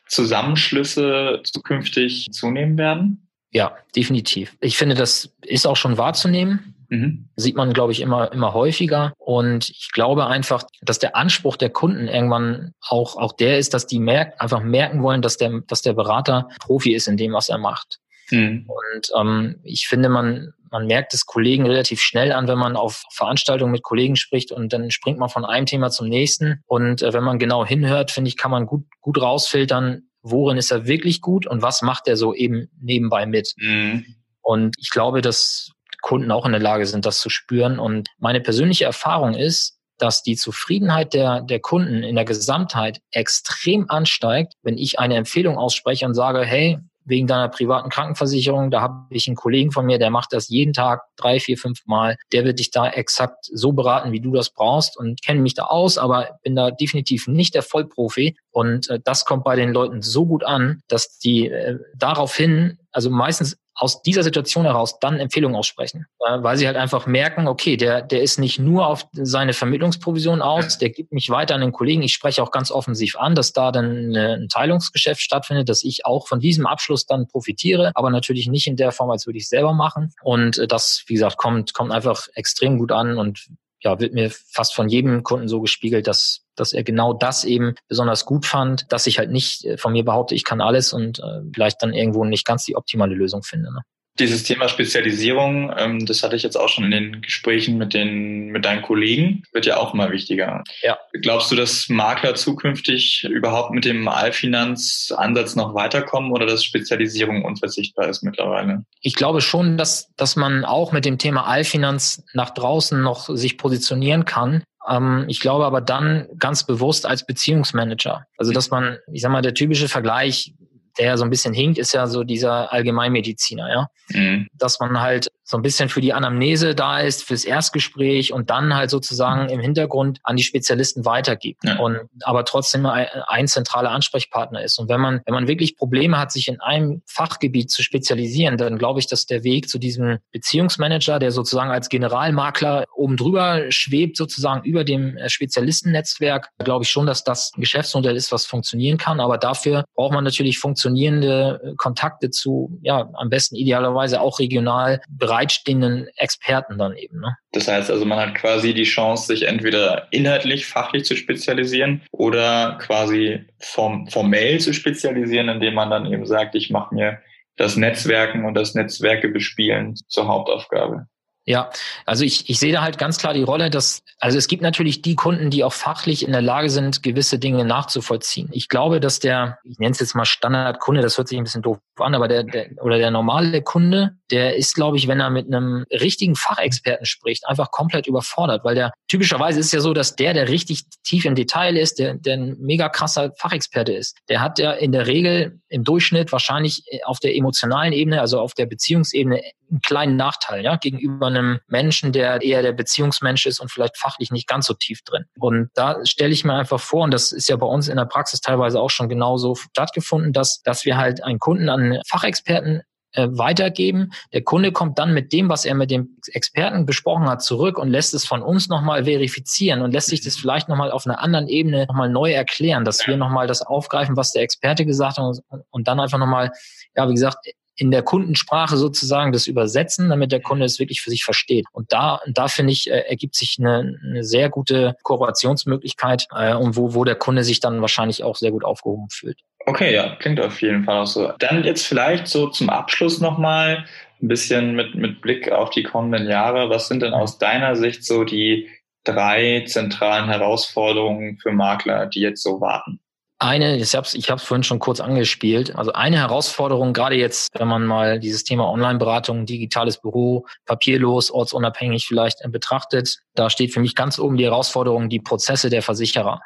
Zusammenschlüsse 0.07 1.41
zukünftig 1.45 2.29
zunehmen 2.31 2.79
werden? 2.79 3.29
Ja, 3.51 3.77
definitiv. 3.97 4.57
Ich 4.61 4.77
finde, 4.77 4.95
das 4.95 5.35
ist 5.43 5.67
auch 5.67 5.77
schon 5.77 5.97
wahrzunehmen. 5.97 6.75
Mhm. 6.89 7.29
Sieht 7.37 7.57
man, 7.57 7.73
glaube 7.73 7.93
ich, 7.93 8.01
immer, 8.01 8.33
immer 8.33 8.55
häufiger. 8.55 9.13
Und 9.19 9.69
ich 9.69 9.91
glaube 9.93 10.27
einfach, 10.27 10.65
dass 10.81 10.99
der 10.99 11.17
Anspruch 11.17 11.57
der 11.57 11.71
Kunden 11.71 12.09
irgendwann 12.09 12.73
auch, 12.81 13.17
auch 13.17 13.33
der 13.33 13.59
ist, 13.59 13.75
dass 13.75 13.87
die 13.87 13.99
merk, 13.99 14.41
einfach 14.41 14.63
merken 14.63 15.03
wollen, 15.03 15.23
dass 15.23 15.37
der, 15.37 15.61
dass 15.67 15.83
der 15.83 15.93
Berater 15.93 16.49
Profi 16.61 16.95
ist 16.95 17.09
in 17.09 17.17
dem, 17.17 17.33
was 17.33 17.49
er 17.49 17.59
macht. 17.59 17.99
Mhm. 18.31 18.67
Und 18.67 19.11
ähm, 19.19 19.61
ich 19.63 19.87
finde, 19.87 20.09
man, 20.09 20.53
man 20.71 20.87
merkt 20.87 21.15
es 21.15 21.27
Kollegen 21.27 21.67
relativ 21.67 22.01
schnell 22.01 22.33
an, 22.33 22.49
wenn 22.49 22.59
man 22.59 22.77
auf 22.77 23.05
Veranstaltungen 23.13 23.73
mit 23.73 23.83
Kollegen 23.83 24.17
spricht 24.17 24.53
und 24.53 24.73
dann 24.73 24.91
springt 24.91 25.19
man 25.19 25.29
von 25.29 25.45
einem 25.45 25.67
Thema 25.67 25.91
zum 25.91 26.09
nächsten. 26.09 26.63
Und 26.67 27.03
äh, 27.03 27.13
wenn 27.13 27.25
man 27.25 27.39
genau 27.39 27.65
hinhört, 27.65 28.11
finde 28.11 28.29
ich, 28.29 28.37
kann 28.37 28.51
man 28.51 28.67
gut, 28.67 28.85
gut 29.01 29.21
rausfiltern, 29.21 30.03
worin 30.23 30.59
ist 30.59 30.71
er 30.71 30.87
wirklich 30.87 31.21
gut 31.21 31.47
und 31.47 31.63
was 31.63 31.83
macht 31.83 32.09
er 32.09 32.17
so 32.17 32.35
eben 32.35 32.69
nebenbei 32.81 33.27
mit. 33.27 33.55
Mhm. 33.57 34.05
Und 34.43 34.77
ich 34.79 34.91
glaube, 34.91 35.21
dass 35.21 35.73
Kunden 36.03 36.31
auch 36.31 36.47
in 36.47 36.53
der 36.53 36.61
Lage 36.61 36.87
sind, 36.87 37.07
das 37.07 37.21
zu 37.21 37.31
spüren. 37.31 37.79
Und 37.79 38.09
meine 38.19 38.41
persönliche 38.41 38.85
Erfahrung 38.85 39.35
ist, 39.35 39.79
dass 39.99 40.23
die 40.23 40.37
Zufriedenheit 40.37 41.13
der, 41.13 41.43
der 41.43 41.61
Kunden 41.61 42.03
in 42.03 42.15
der 42.15 42.25
Gesamtheit 42.25 43.01
extrem 43.11 43.91
ansteigt, 43.91 44.55
wenn 44.63 44.79
ich 44.79 44.99
eine 44.99 45.17
Empfehlung 45.17 45.59
ausspreche 45.59 46.07
und 46.07 46.15
sage, 46.15 46.45
hey, 46.45 46.79
wegen 47.09 47.27
deiner 47.27 47.49
privaten 47.49 47.89
Krankenversicherung. 47.89 48.71
Da 48.71 48.83
habe 48.83 49.07
ich 49.11 49.27
einen 49.27 49.37
Kollegen 49.37 49.73
von 49.73 49.87
mir, 49.87 49.99
der 49.99 50.11
macht 50.11 50.33
das 50.33 50.49
jeden 50.49 50.73
Tag 50.73 51.03
drei, 51.17 51.41
vier, 51.41 51.57
fünf 51.57 51.87
Mal. 51.87 52.17
Der 52.33 52.45
wird 52.45 52.59
dich 52.59 52.71
da 52.71 52.89
exakt 52.89 53.47
so 53.51 53.73
beraten, 53.73 54.13
wie 54.13 54.21
du 54.21 54.33
das 54.33 54.51
brauchst 54.51 54.97
und 54.97 55.23
kenne 55.23 55.41
mich 55.41 55.55
da 55.55 55.65
aus, 55.65 55.99
aber 55.99 56.39
bin 56.43 56.55
da 56.55 56.71
definitiv 56.71 57.27
nicht 57.27 57.55
der 57.55 57.63
Vollprofi. 57.63 58.37
Und 58.51 58.91
äh, 58.91 59.01
das 59.03 59.25
kommt 59.25 59.45
bei 59.45 59.57
den 59.57 59.73
Leuten 59.73 60.03
so 60.03 60.27
gut 60.27 60.45
an, 60.45 60.83
dass 60.89 61.19
die 61.19 61.49
äh, 61.49 61.79
daraufhin, 61.97 62.79
also 62.93 63.11
meistens 63.11 63.57
aus 63.79 64.03
dieser 64.03 64.25
Situation 64.25 64.65
heraus 64.65 64.99
dann 64.99 65.21
Empfehlungen 65.21 65.57
aussprechen, 65.57 66.07
äh, 66.27 66.43
weil 66.43 66.57
sie 66.57 66.67
halt 66.67 66.77
einfach 66.77 67.07
merken, 67.07 67.47
okay, 67.47 67.77
der, 67.77 68.03
der 68.03 68.23
ist 68.23 68.39
nicht 68.39 68.59
nur 68.59 68.89
auf 68.89 69.07
seine 69.13 69.53
Vermittlungsprovision 69.53 70.43
aus, 70.43 70.79
der 70.79 70.91
gibt 70.91 71.13
mich 71.13 71.31
weiter 71.31 71.55
an 71.55 71.61
den 71.61 71.73
Kollegen. 71.73 72.03
Ich 72.03 72.13
spreche 72.13 72.43
auch 72.43 72.51
ganz 72.51 72.73
offensiv 72.73 73.17
an, 73.17 73.37
dass 73.37 73.53
da 73.53 73.71
dann 73.71 74.17
ein 74.17 74.49
Teilungsgeschäft 74.49 75.23
stattfindet, 75.23 75.69
dass 75.69 75.85
ich 75.85 76.05
auch 76.05 76.27
von 76.27 76.41
diesem 76.41 76.67
Abschluss 76.67 77.07
dann 77.07 77.29
profitiere, 77.29 77.93
aber 77.95 78.11
natürlich 78.11 78.49
nicht 78.49 78.67
in 78.67 78.77
der 78.77 78.91
Form, 78.91 79.11
als 79.11 79.27
würde 79.27 79.39
ich 79.39 79.49
selber 79.49 79.73
machen. 79.73 80.13
Und 80.23 80.59
äh, 80.59 80.67
das, 80.67 81.05
wie 81.07 81.15
gesagt, 81.15 81.37
kommt, 81.37 81.73
kommt 81.73 81.93
einfach 81.93 82.27
extrem 82.35 82.79
gut 82.79 82.91
an 82.91 83.17
und 83.17 83.49
ja, 83.81 84.01
wird 84.01 84.15
mir 84.15 84.31
fast 84.31 84.75
von 84.75 84.89
jedem 84.89 85.23
Kunden 85.23 85.49
so 85.49 85.61
gespiegelt, 85.61 86.07
dass, 86.07 86.45
dass 86.57 86.73
er 86.73 86.83
genau 86.83 87.13
das 87.13 87.45
eben 87.45 87.75
besonders 87.89 88.25
gut 88.25 88.47
fand, 88.47 88.91
dass 88.93 89.07
ich 89.07 89.19
halt 89.19 89.31
nicht 89.31 89.65
äh, 89.65 89.77
von 89.77 89.93
mir 89.93 90.05
behaupte, 90.05 90.35
ich 90.35 90.45
kann 90.45 90.61
alles 90.61 90.93
und 90.93 91.21
äh, 91.21 91.43
vielleicht 91.55 91.83
dann 91.83 91.93
irgendwo 91.93 92.25
nicht 92.25 92.47
ganz 92.47 92.65
die 92.65 92.77
optimale 92.77 93.15
Lösung 93.15 93.43
finde. 93.43 93.73
Ne? 93.73 93.83
Dieses 94.19 94.43
Thema 94.43 94.69
Spezialisierung, 94.69 95.73
ähm, 95.77 96.07
das 96.07 96.23
hatte 96.23 96.37
ich 96.37 96.43
jetzt 96.43 96.57
auch 96.57 96.69
schon 96.69 96.85
in 96.85 96.91
den 96.91 97.23
Gesprächen 97.23 97.79
mit 97.79 97.95
den 97.95 98.49
mit 98.49 98.65
deinen 98.65 98.83
Kollegen, 98.83 99.43
wird 99.53 99.67
ja 99.67 99.77
auch 99.77 99.95
immer 99.95 100.11
wichtiger. 100.11 100.65
Ja. 100.83 100.99
Glaubst 101.13 101.51
du, 101.51 101.57
dass 101.57 101.89
Makler 101.89 102.35
zukünftig 102.35 103.25
überhaupt 103.25 103.73
mit 103.73 103.85
dem 103.85 104.09
Allfinanz-Ansatz 104.09 105.57
noch 105.57 105.75
weiterkommen 105.75 106.33
oder 106.33 106.47
dass 106.47 106.65
Spezialisierung 106.65 107.45
unverzichtbar 107.45 108.09
ist 108.09 108.23
mittlerweile? 108.23 108.85
Ich 109.01 109.15
glaube 109.15 109.41
schon, 109.41 109.77
dass 109.77 110.13
dass 110.17 110.37
man 110.37 110.65
auch 110.65 110.93
mit 110.93 111.05
dem 111.05 111.19
Thema 111.19 111.47
Allfinanz 111.47 112.25
nach 112.33 112.51
draußen 112.51 113.01
noch 113.01 113.29
sich 113.29 113.59
positionieren 113.59 114.25
kann. 114.25 114.63
Ähm, 114.89 115.25
ich 115.29 115.41
glaube 115.41 115.67
aber 115.67 115.81
dann 115.81 116.27
ganz 116.39 116.65
bewusst 116.65 117.07
als 117.07 117.27
Beziehungsmanager. 117.27 118.27
Also 118.37 118.53
dass 118.53 118.71
man, 118.71 118.99
ich 119.13 119.23
sag 119.23 119.31
mal, 119.31 119.43
der 119.43 119.55
typische 119.55 119.89
Vergleich, 119.89 120.55
der 120.99 121.17
so 121.19 121.25
ein 121.25 121.31
bisschen 121.31 121.55
hinkt, 121.55 121.79
ist 121.79 121.93
ja 121.93 122.07
so 122.07 122.25
dieser 122.25 122.73
Allgemeinmediziner, 122.73 123.69
ja. 123.71 123.91
Mhm. 124.11 124.49
Dass 124.53 124.81
man 124.81 125.01
halt 125.01 125.29
so 125.51 125.57
ein 125.57 125.63
bisschen 125.63 125.89
für 125.89 126.03
die 126.03 126.13
Anamnese 126.13 126.75
da 126.75 127.01
ist, 127.01 127.25
fürs 127.25 127.47
Erstgespräch 127.47 128.35
und 128.35 128.51
dann 128.51 128.75
halt 128.75 128.91
sozusagen 128.91 129.49
im 129.49 129.61
Hintergrund 129.61 130.19
an 130.23 130.37
die 130.37 130.43
Spezialisten 130.43 131.07
weitergibt 131.07 131.65
ja. 131.65 131.79
und 131.79 132.01
aber 132.23 132.45
trotzdem 132.45 132.85
ein, 132.85 133.49
zentraler 133.49 133.91
Ansprechpartner 133.93 134.63
ist. 134.63 134.79
Und 134.79 134.91
wenn 134.91 135.01
man, 135.01 135.23
wenn 135.25 135.33
man 135.33 135.49
wirklich 135.49 135.79
Probleme 135.79 136.19
hat, 136.19 136.33
sich 136.33 136.49
in 136.49 136.61
einem 136.61 137.01
Fachgebiet 137.07 137.71
zu 137.71 137.83
spezialisieren, 137.83 138.59
dann 138.59 138.77
glaube 138.77 139.01
ich, 139.01 139.07
dass 139.07 139.25
der 139.25 139.43
Weg 139.43 139.71
zu 139.71 139.79
diesem 139.79 140.19
Beziehungsmanager, 140.33 141.19
der 141.19 141.31
sozusagen 141.31 141.71
als 141.71 141.89
Generalmakler 141.89 142.85
oben 142.95 143.17
drüber 143.17 143.63
schwebt, 143.71 144.19
sozusagen 144.19 144.65
über 144.65 144.85
dem 144.85 145.17
äh, 145.17 145.31
Spezialistennetzwerk, 145.31 146.51
glaube 146.59 146.85
ich 146.85 146.91
schon, 146.91 147.07
dass 147.07 147.25
das 147.25 147.53
ein 147.57 147.63
Geschäftsmodell 147.63 148.17
ist, 148.17 148.33
was 148.33 148.45
funktionieren 148.45 148.99
kann. 148.99 149.19
Aber 149.19 149.39
dafür 149.39 149.87
braucht 149.95 150.13
man 150.13 150.25
natürlich 150.25 150.59
funktionierende 150.59 151.75
Kontakte 151.79 152.29
zu, 152.29 152.79
ja, 152.83 153.09
am 153.15 153.31
besten 153.31 153.57
idealerweise 153.57 154.21
auch 154.21 154.41
regional 154.41 155.01
bereit 155.09 155.38
bereitstehenden 155.39 156.09
Experten 156.17 156.79
dann 156.79 156.97
eben. 156.97 157.21
Ne? 157.21 157.37
Das 157.53 157.69
heißt 157.69 157.91
also, 157.91 158.05
man 158.05 158.19
hat 158.19 158.35
quasi 158.35 158.75
die 158.75 158.85
Chance, 158.85 159.27
sich 159.27 159.47
entweder 159.47 160.09
inhaltlich, 160.11 160.67
fachlich 160.67 161.05
zu 161.05 161.17
spezialisieren 161.17 162.03
oder 162.11 162.79
quasi 162.81 163.47
form 163.59 164.07
formell 164.09 164.59
zu 164.61 164.73
spezialisieren, 164.75 165.49
indem 165.49 165.75
man 165.75 165.91
dann 165.91 166.13
eben 166.13 166.27
sagt, 166.27 166.55
ich 166.55 166.71
mache 166.71 166.95
mir 166.95 167.19
das 167.57 167.77
Netzwerken 167.77 168.45
und 168.45 168.55
das 168.55 168.75
Netzwerke 168.75 169.29
bespielen 169.29 169.95
zur 170.09 170.29
Hauptaufgabe. 170.29 171.07
Ja, 171.49 171.71
also 172.05 172.25
ich, 172.25 172.51
ich 172.51 172.59
sehe 172.59 172.75
da 172.75 172.83
halt 172.83 172.99
ganz 172.99 173.17
klar 173.17 173.33
die 173.33 173.43
Rolle, 173.43 173.71
dass, 173.71 174.03
also 174.19 174.37
es 174.37 174.49
gibt 174.49 174.61
natürlich 174.61 175.01
die 175.01 175.15
Kunden, 175.15 175.49
die 175.49 175.65
auch 175.65 175.73
fachlich 175.73 176.23
in 176.23 176.33
der 176.33 176.43
Lage 176.43 176.69
sind, 176.69 177.03
gewisse 177.03 177.39
Dinge 177.39 177.65
nachzuvollziehen. 177.65 178.51
Ich 178.53 178.69
glaube, 178.69 179.01
dass 179.01 179.19
der, 179.19 179.57
ich 179.65 179.79
nenne 179.79 179.93
es 179.93 179.99
jetzt 179.99 180.15
mal 180.15 180.27
Standardkunde, 180.27 181.01
das 181.01 181.17
hört 181.17 181.27
sich 181.27 181.39
ein 181.39 181.45
bisschen 181.45 181.63
doof 181.63 181.79
an, 181.97 182.15
aber 182.15 182.29
der, 182.29 182.43
der 182.43 182.69
oder 182.83 182.99
der 182.99 183.11
normale 183.11 183.63
Kunde, 183.63 184.19
der 184.31 184.57
ist, 184.57 184.75
glaube 184.75 184.99
ich, 184.99 185.09
wenn 185.09 185.21
er 185.21 185.31
mit 185.31 185.47
einem 185.47 185.87
richtigen 185.91 186.37
Fachexperten 186.37 187.07
spricht, 187.07 187.49
einfach 187.49 187.71
komplett 187.71 188.07
überfordert, 188.07 188.63
weil 188.63 188.75
der 188.75 188.93
typischerweise 189.09 189.59
ist 189.59 189.73
ja 189.73 189.81
so, 189.81 189.95
dass 189.95 190.17
der, 190.17 190.35
der 190.35 190.51
richtig 190.51 190.85
tief 191.03 191.25
im 191.25 191.35
Detail 191.35 191.79
ist, 191.79 191.99
der, 191.99 192.13
der 192.13 192.35
ein 192.35 192.57
mega 192.61 192.91
krasser 192.91 193.33
Fachexperte 193.39 193.95
ist, 193.95 194.19
der 194.29 194.43
hat 194.43 194.59
ja 194.59 194.73
in 194.73 194.93
der 194.93 195.07
Regel 195.07 195.63
im 195.71 195.83
Durchschnitt 195.83 196.31
wahrscheinlich 196.31 196.85
auf 197.07 197.21
der 197.21 197.35
emotionalen 197.35 197.95
Ebene, 197.95 198.21
also 198.21 198.39
auf 198.39 198.53
der 198.53 198.67
Beziehungsebene, 198.67 199.41
einen 199.71 199.81
kleinen 199.81 200.17
Nachteil, 200.17 200.65
ja, 200.65 200.77
gegenüber 200.77 201.27
einem 201.39 201.61
Menschen, 201.67 202.13
der 202.13 202.43
eher 202.43 202.63
der 202.63 202.73
Beziehungsmensch 202.73 203.47
ist 203.47 203.61
und 203.61 203.71
vielleicht 203.71 203.97
fachlich 203.97 204.31
nicht 204.31 204.49
ganz 204.49 204.67
so 204.67 204.75
tief 204.75 205.03
drin. 205.03 205.25
Und 205.39 205.71
da 205.75 206.05
stelle 206.05 206.33
ich 206.33 206.45
mir 206.45 206.55
einfach 206.55 206.81
vor, 206.81 207.05
und 207.05 207.13
das 207.13 207.33
ist 207.33 207.49
ja 207.49 207.57
bei 207.57 207.67
uns 207.67 207.89
in 207.89 207.97
der 207.97 208.05
Praxis 208.05 208.41
teilweise 208.41 208.81
auch 208.81 208.91
schon 208.91 209.09
genauso 209.09 209.55
stattgefunden, 209.55 210.33
dass, 210.33 210.63
dass 210.63 210.85
wir 210.85 210.97
halt 210.97 211.23
einen 211.23 211.39
Kunden 211.39 211.69
an 211.69 212.01
Fachexperten 212.07 212.83
äh, 213.13 213.27
weitergeben. 213.31 214.11
Der 214.35 214.43
Kunde 214.43 214.71
kommt 214.71 214.99
dann 214.99 215.15
mit 215.15 215.33
dem, 215.33 215.49
was 215.49 215.65
er 215.65 215.75
mit 215.75 215.91
dem 215.91 216.19
Experten 216.27 216.85
besprochen 216.85 217.29
hat, 217.29 217.43
zurück 217.43 217.79
und 217.79 217.89
lässt 217.89 218.13
es 218.13 218.27
von 218.27 218.43
uns 218.43 218.69
nochmal 218.69 219.05
verifizieren 219.05 219.81
und 219.81 219.93
lässt 219.93 220.09
sich 220.09 220.21
das 220.21 220.37
vielleicht 220.37 220.69
nochmal 220.69 220.91
auf 220.91 221.07
einer 221.07 221.21
anderen 221.21 221.49
Ebene 221.49 221.87
nochmal 221.87 222.11
neu 222.11 222.33
erklären, 222.33 222.85
dass 222.85 223.07
wir 223.07 223.17
nochmal 223.17 223.47
das 223.47 223.63
aufgreifen, 223.63 224.17
was 224.17 224.33
der 224.33 224.43
Experte 224.43 224.85
gesagt 224.85 225.17
hat 225.17 225.25
und, 225.25 225.41
und 225.71 225.89
dann 225.89 226.01
einfach 226.01 226.19
nochmal, 226.19 226.53
ja, 226.95 227.09
wie 227.09 227.15
gesagt, 227.15 227.39
in 227.79 227.93
der 227.93 228.03
Kundensprache 228.03 228.77
sozusagen 228.77 229.33
das 229.33 229.47
übersetzen, 229.47 230.09
damit 230.09 230.33
der 230.33 230.43
Kunde 230.43 230.65
es 230.65 230.81
wirklich 230.81 231.01
für 231.01 231.11
sich 231.11 231.25
versteht. 231.25 231.67
Und 231.73 231.93
da, 231.93 232.21
da 232.27 232.49
finde 232.49 232.73
ich, 232.73 232.91
äh, 232.91 233.05
ergibt 233.09 233.37
sich 233.37 233.57
eine, 233.61 233.97
eine 234.05 234.25
sehr 234.25 234.51
gute 234.51 234.97
Kooperationsmöglichkeit 235.05 236.27
äh, 236.35 236.55
und 236.55 236.77
wo, 236.77 236.95
wo 236.95 237.05
der 237.05 237.15
Kunde 237.15 237.45
sich 237.45 237.61
dann 237.61 237.81
wahrscheinlich 237.81 238.25
auch 238.25 238.37
sehr 238.37 238.51
gut 238.51 238.65
aufgehoben 238.65 239.09
fühlt. 239.11 239.39
Okay, 239.65 239.95
ja, 239.95 240.17
klingt 240.17 240.41
auf 240.41 240.61
jeden 240.61 240.85
Fall 240.85 241.03
auch 241.03 241.07
so. 241.07 241.33
Dann 241.39 241.63
jetzt 241.63 241.87
vielleicht 241.87 242.27
so 242.27 242.49
zum 242.49 242.69
Abschluss 242.69 243.21
nochmal 243.21 243.85
ein 244.21 244.29
bisschen 244.29 244.75
mit, 244.75 244.97
mit 244.97 245.21
Blick 245.21 245.53
auf 245.53 245.71
die 245.71 245.85
kommenden 245.85 246.29
Jahre. 246.29 246.71
Was 246.71 246.89
sind 246.89 247.03
denn 247.03 247.15
aus 247.15 247.39
deiner 247.39 247.77
Sicht 247.77 248.05
so 248.05 248.25
die 248.25 248.69
drei 249.05 249.65
zentralen 249.67 250.29
Herausforderungen 250.29 251.39
für 251.39 251.53
Makler, 251.53 252.07
die 252.07 252.21
jetzt 252.21 252.43
so 252.43 252.61
warten? 252.61 252.99
Eine, 253.41 253.77
ich 253.77 253.95
habe 253.95 254.05
es 254.05 254.15
ich 254.15 254.31
hab's 254.31 254.43
vorhin 254.43 254.65
schon 254.65 254.81
kurz 254.81 254.99
angespielt, 254.99 255.77
also 255.77 255.93
eine 255.93 256.17
Herausforderung, 256.17 256.93
gerade 256.93 257.15
jetzt, 257.15 257.49
wenn 257.57 257.69
man 257.69 257.87
mal 257.87 258.19
dieses 258.19 258.43
Thema 258.43 258.69
Online-Beratung, 258.69 259.47
digitales 259.47 260.01
Büro, 260.01 260.47
papierlos, 260.67 261.31
ortsunabhängig 261.31 262.07
vielleicht 262.07 262.45
äh, 262.45 262.49
betrachtet, 262.49 263.19
da 263.35 263.49
steht 263.49 263.73
für 263.73 263.79
mich 263.79 263.95
ganz 263.95 264.19
oben 264.19 264.37
die 264.37 264.45
Herausforderung, 264.45 265.09
die 265.09 265.21
Prozesse 265.21 265.71
der 265.71 265.83
Versicherer. 265.83 266.41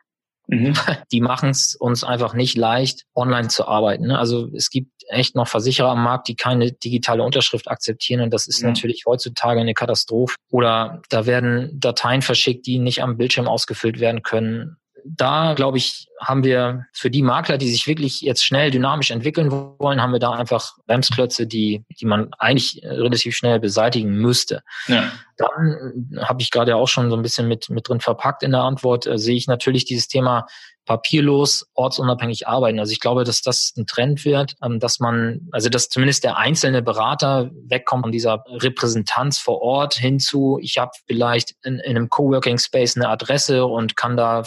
Mhm. 0.49 0.75
Die 1.13 1.21
machen 1.21 1.51
es 1.51 1.77
uns 1.77 2.05
einfach 2.05 2.35
nicht 2.35 2.57
leicht, 2.57 3.05
online 3.15 3.49
zu 3.49 3.67
arbeiten. 3.67 4.09
Ne? 4.09 4.19
Also 4.19 4.49
es 4.55 4.71
gibt 4.71 4.91
echt 5.09 5.37
noch 5.37 5.47
Versicherer 5.47 5.91
am 5.91 6.03
Markt, 6.03 6.29
die 6.29 6.35
keine 6.35 6.73
digitale 6.73 7.23
Unterschrift 7.23 7.71
akzeptieren 7.71 8.21
und 8.21 8.35
das 8.35 8.49
ist 8.49 8.61
mhm. 8.61 8.71
natürlich 8.71 9.05
heutzutage 9.07 9.61
eine 9.61 9.73
Katastrophe. 9.73 10.35
Oder 10.51 11.01
da 11.09 11.27
werden 11.27 11.71
Dateien 11.73 12.23
verschickt, 12.23 12.67
die 12.67 12.79
nicht 12.79 13.03
am 13.03 13.17
Bildschirm 13.17 13.49
ausgefüllt 13.49 14.01
werden 14.01 14.23
können 14.23 14.77
da, 15.05 15.55
glaube 15.55 15.79
ich, 15.79 16.09
haben 16.21 16.45
wir 16.45 16.87
für 16.93 17.11
die 17.11 17.23
Makler, 17.23 17.59
die 17.59 17.71
sich 17.71 17.87
wirklich 17.87 18.21
jetzt 18.21 18.45
schnell 18.45 18.71
dynamisch 18.71 19.11
entwickeln 19.11 19.51
wollen, 19.51 20.01
haben 20.01 20.13
wir 20.13 20.21
da 20.21 20.31
einfach 20.31 20.75
Bremsklötze, 20.87 21.47
die, 21.47 21.85
die 22.01 22.07
man 22.07 22.33
eigentlich 22.39 22.81
relativ 22.85 23.35
schnell 23.37 23.59
beseitigen 23.61 24.13
müsste. 24.13 24.63
Ja. 24.87 25.11
Dann 25.37 26.13
äh, 26.15 26.21
habe 26.21 26.43
ich 26.43 26.51
gerade 26.51 26.77
auch 26.77 26.89
schon 26.89 27.11
so 27.11 27.17
ein 27.17 27.23
bisschen 27.23 27.49
mit, 27.49 27.71
mit 27.71 27.89
drin 27.89 28.01
verpackt 28.01 28.43
in 28.43 28.53
der 28.53 28.63
Antwort, 28.63 29.07
äh, 29.07 29.19
sehe 29.19 29.37
ich 29.37 29.47
natürlich 29.47 29.85
dieses 29.85 30.09
Thema 30.09 30.47
papierlos, 30.85 31.67
ortsunabhängig 31.75 32.49
arbeiten. 32.49 32.79
Also 32.79 32.93
ich 32.93 33.01
glaube, 33.01 33.25
dass 33.25 33.43
das 33.43 33.73
ein 33.77 33.87
Trend 33.87 34.25
wird, 34.25 34.55
ähm, 34.63 34.81
dass 34.81 35.01
man, 35.01 35.49
also 35.53 35.69
dass 35.69 35.89
zumindest 35.89 36.25
der 36.25 36.39
einzelne 36.39 36.83
Berater 36.83 37.51
wegkommt 37.69 38.05
von 38.05 38.13
dieser 38.13 38.45
Repräsentanz 38.49 39.39
vor 39.39 39.63
Ort 39.63 39.95
hinzu, 39.95 40.59
ich 40.61 40.79
habe 40.79 40.91
vielleicht 41.07 41.55
in, 41.63 41.79
in 41.79 41.97
einem 41.97 42.09
Coworking 42.09 42.59
Space 42.59 42.97
eine 42.97 43.09
Adresse 43.09 43.65
und 43.65 43.97
kann 43.97 44.17
da 44.17 44.43